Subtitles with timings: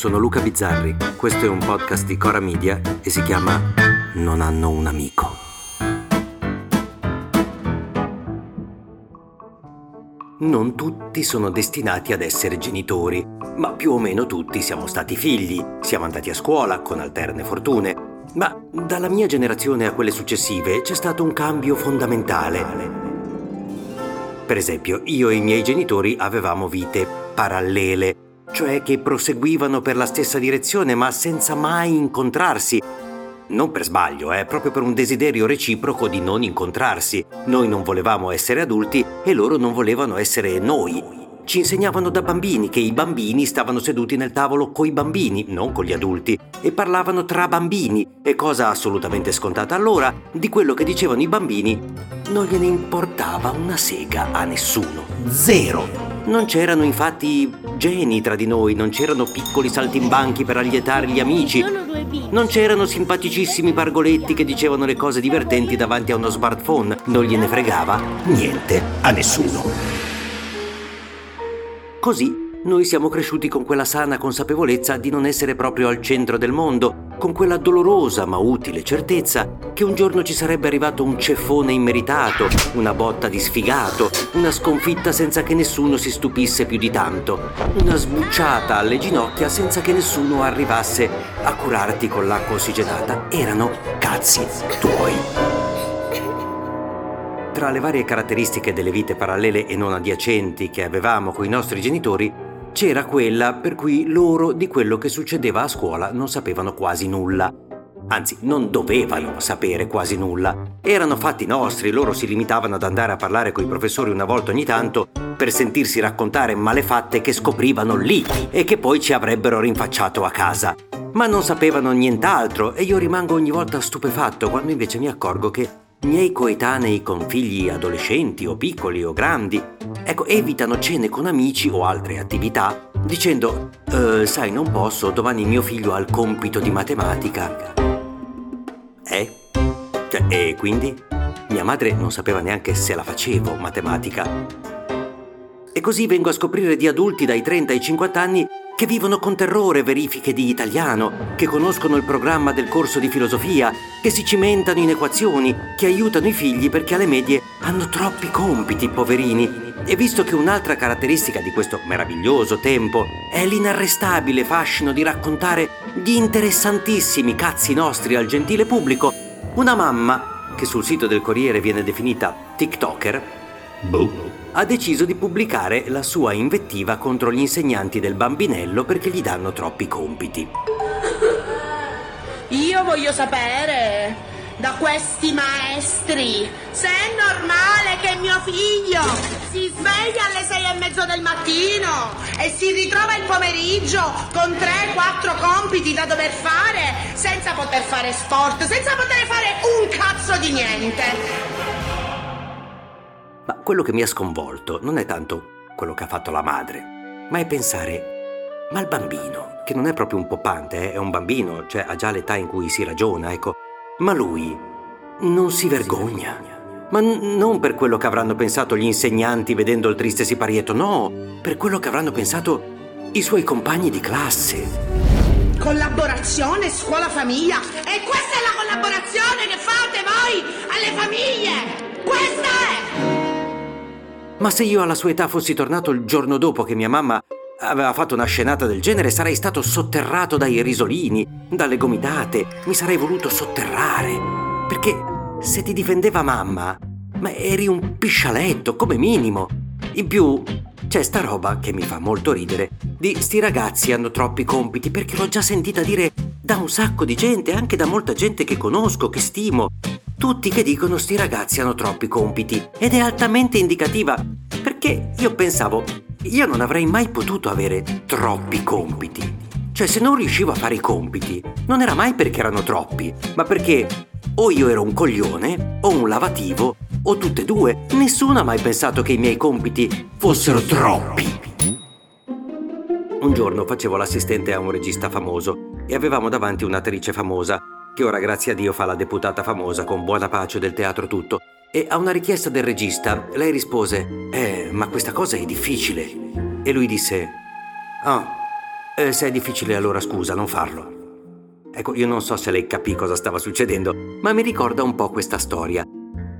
[0.00, 3.60] sono Luca Bizzarri, questo è un podcast di Cora Media e si chiama
[4.14, 5.36] Non hanno un amico.
[10.38, 13.22] Non tutti sono destinati ad essere genitori,
[13.56, 18.22] ma più o meno tutti siamo stati figli, siamo andati a scuola con alterne fortune,
[18.36, 22.64] ma dalla mia generazione a quelle successive c'è stato un cambio fondamentale.
[24.46, 30.06] Per esempio, io e i miei genitori avevamo vite parallele, cioè che proseguivano per la
[30.06, 32.80] stessa direzione ma senza mai incontrarsi.
[33.48, 37.24] Non per sbaglio, eh, proprio per un desiderio reciproco di non incontrarsi.
[37.46, 41.18] Noi non volevamo essere adulti e loro non volevano essere noi.
[41.44, 45.84] Ci insegnavano da bambini che i bambini stavano seduti nel tavolo coi bambini, non con
[45.84, 51.22] gli adulti, e parlavano tra bambini, e cosa assolutamente scontata allora, di quello che dicevano
[51.22, 55.04] i bambini non gliene importava una sega a nessuno.
[55.26, 55.99] Zero!
[56.24, 61.64] Non c'erano infatti geni tra di noi, non c'erano piccoli saltimbanchi per allietare gli amici.
[62.30, 66.96] Non c'erano simpaticissimi pargoletti che dicevano le cose divertenti davanti a uno smartphone.
[67.04, 69.64] Non gliene fregava niente a nessuno.
[72.00, 76.52] Così noi siamo cresciuti con quella sana consapevolezza di non essere proprio al centro del
[76.52, 81.70] mondo, con quella dolorosa ma utile certezza che un giorno ci sarebbe arrivato un ceffone
[81.70, 87.52] immeritato, una botta di sfigato, una sconfitta senza che nessuno si stupisse più di tanto,
[87.82, 91.08] una sbucciata alle ginocchia senza che nessuno arrivasse
[91.42, 93.26] a curarti con l'acqua ossigenata.
[93.28, 94.46] Erano cazzi
[94.80, 95.12] tuoi.
[97.52, 101.82] Tra le varie caratteristiche delle vite parallele e non adiacenti che avevamo con i nostri
[101.82, 107.08] genitori, c'era quella per cui loro di quello che succedeva a scuola non sapevano quasi
[107.08, 107.52] nulla.
[108.08, 110.78] Anzi, non dovevano sapere quasi nulla.
[110.80, 114.50] Erano fatti nostri, loro si limitavano ad andare a parlare con i professori una volta
[114.50, 120.24] ogni tanto per sentirsi raccontare malefatte che scoprivano lì e che poi ci avrebbero rinfacciato
[120.24, 120.74] a casa.
[121.12, 125.68] Ma non sapevano nient'altro e io rimango ogni volta stupefatto quando invece mi accorgo che
[126.02, 129.62] miei coetanei con figli adolescenti o piccoli o grandi,
[130.02, 135.62] ecco, evitano cene con amici o altre attività dicendo, eh, sai, non posso, domani mio
[135.62, 137.74] figlio ha il compito di matematica.
[139.04, 139.32] Eh?
[140.08, 140.94] Cioè, e quindi?
[141.48, 144.46] Mia madre non sapeva neanche se la facevo matematica.
[145.72, 148.46] E così vengo a scoprire di adulti dai 30 ai 50 anni
[148.80, 153.70] che vivono con terrore verifiche di italiano, che conoscono il programma del corso di filosofia,
[154.00, 158.88] che si cimentano in equazioni, che aiutano i figli perché alle medie hanno troppi compiti,
[158.88, 159.74] poverini.
[159.84, 165.68] E visto che un'altra caratteristica di questo meraviglioso tempo è l'inarrestabile fascino di raccontare
[166.02, 169.12] gli interessantissimi cazzi nostri al gentile pubblico,
[169.56, 173.22] una mamma, che sul sito del Corriere viene definita TikToker,
[173.82, 179.22] boh ha deciso di pubblicare la sua invettiva contro gli insegnanti del bambinello perché gli
[179.22, 180.48] danno troppi compiti.
[182.48, 189.02] Io voglio sapere da questi maestri se è normale che mio figlio
[189.50, 194.02] si sveglia alle sei e mezzo del mattino e si ritrova il pomeriggio
[194.32, 199.46] con tre, quattro compiti da dover fare senza poter fare sport, senza poter fare
[199.80, 201.79] un cazzo di niente.
[203.70, 207.38] Quello che mi ha sconvolto non è tanto quello che ha fatto la madre, ma
[207.38, 208.02] è pensare,
[208.72, 211.94] ma il bambino, che non è proprio un poppante, eh, è un bambino, cioè ha
[211.94, 213.54] già l'età in cui si ragiona, ecco,
[213.98, 214.58] ma lui
[215.20, 216.88] non si vergogna.
[216.90, 221.12] Ma n- non per quello che avranno pensato gli insegnanti vedendo il triste siparietto, no,
[221.40, 222.60] per quello che avranno pensato
[223.12, 225.54] i suoi compagni di classe.
[225.60, 227.60] Collaborazione scuola-famiglia.
[227.60, 230.42] E questa è la collaborazione che fate voi
[230.74, 232.02] alle famiglie.
[232.02, 233.09] Questa è!
[234.40, 237.22] Ma se io alla sua età fossi tornato il giorno dopo che mia mamma
[237.58, 242.96] aveva fatto una scenata del genere, sarei stato sotterrato dai risolini, dalle gomitate, mi sarei
[242.96, 244.18] voluto sotterrare.
[244.66, 244.96] Perché
[245.42, 246.74] se ti difendeva mamma,
[247.18, 249.46] ma eri un piscialetto, come minimo.
[249.92, 250.42] In più,
[250.88, 252.70] c'è sta roba che mi fa molto ridere.
[252.80, 257.14] Di sti ragazzi hanno troppi compiti perché l'ho già sentita dire da un sacco di
[257.14, 259.68] gente, anche da molta gente che conosco, che stimo.
[260.20, 264.22] Tutti che dicono sti ragazzi hanno troppi compiti ed è altamente indicativa
[264.62, 265.82] perché io pensavo,
[266.24, 269.38] io non avrei mai potuto avere troppi compiti.
[269.72, 273.44] Cioè se non riuscivo a fare i compiti, non era mai perché erano troppi, ma
[273.44, 273.86] perché
[274.34, 277.86] o io ero un coglione o un lavativo o tutte e due.
[277.92, 281.40] Nessuno ha mai pensato che i miei compiti fossero troppi.
[283.22, 287.58] Un giorno facevo l'assistente a un regista famoso e avevamo davanti un'attrice famosa
[288.00, 291.38] che ora grazie a Dio fa la deputata famosa con buona pace del teatro tutto.
[291.70, 296.10] E a una richiesta del regista, lei rispose, eh, ma questa cosa è difficile.
[296.62, 297.28] E lui disse,
[298.04, 298.38] ah,
[298.96, 301.68] Eh, se è difficile allora scusa, non farlo.
[301.72, 305.10] Ecco, io non so se lei capì cosa stava succedendo, ma mi ricorda un po'
[305.10, 305.84] questa storia.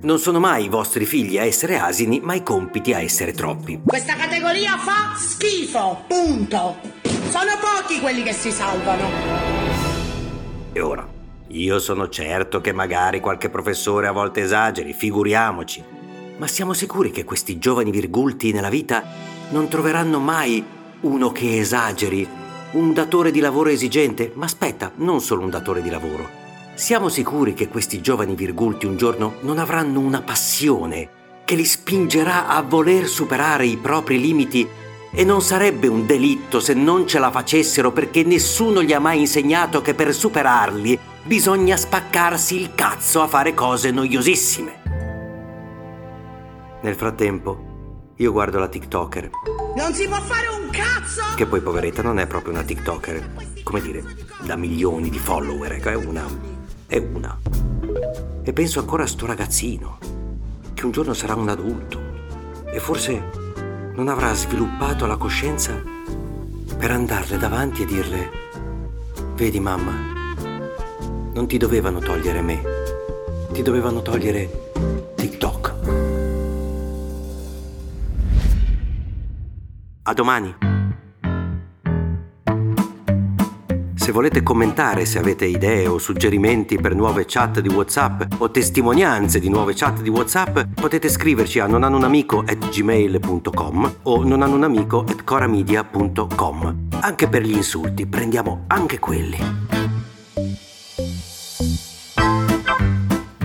[0.00, 3.82] Non sono mai i vostri figli a essere asini, ma i compiti a essere troppi.
[3.86, 6.76] Questa categoria fa schifo, punto.
[7.28, 9.08] Sono pochi quelli che si salvano.
[10.72, 11.11] E ora?
[11.52, 15.82] Io sono certo che magari qualche professore a volte esageri, figuriamoci.
[16.36, 19.02] Ma siamo sicuri che questi giovani virgulti nella vita
[19.50, 20.64] non troveranno mai
[21.00, 22.28] uno che esageri?
[22.72, 24.32] Un datore di lavoro esigente?
[24.34, 26.40] Ma aspetta, non solo un datore di lavoro
[26.74, 31.08] siamo sicuri che questi giovani virgulti un giorno non avranno una passione
[31.44, 34.66] che li spingerà a voler superare i propri limiti
[35.12, 39.20] e non sarebbe un delitto se non ce la facessero perché nessuno gli ha mai
[39.20, 44.80] insegnato che per superarli bisogna spaccarsi il cazzo a fare cose noiosissime.
[46.80, 49.30] Nel frattempo, io guardo la TikToker.
[49.76, 51.34] Non si può fare un cazzo!
[51.36, 53.62] Che poi, poveretta, non è proprio una TikToker.
[53.62, 54.04] Come dire,
[54.42, 56.60] da milioni di follower, ecco, è una
[56.92, 57.38] è una.
[58.42, 59.96] E penso ancora a sto ragazzino,
[60.74, 61.98] che un giorno sarà un adulto
[62.66, 63.30] e forse
[63.94, 65.82] non avrà sviluppato la coscienza
[66.76, 68.30] per andarle davanti e dirle,
[69.36, 70.21] vedi mamma,
[71.34, 72.60] non ti dovevano togliere me,
[73.52, 74.50] ti dovevano togliere
[75.14, 75.74] TikTok.
[80.02, 80.54] A domani.
[83.94, 89.38] Se volete commentare, se avete idee o suggerimenti per nuove chat di WhatsApp o testimonianze
[89.38, 96.88] di nuove chat di WhatsApp, potete scriverci a nonanunamico@gmail.com o nonanunamico@coramedia.com.
[97.00, 99.38] Anche per gli insulti, prendiamo anche quelli.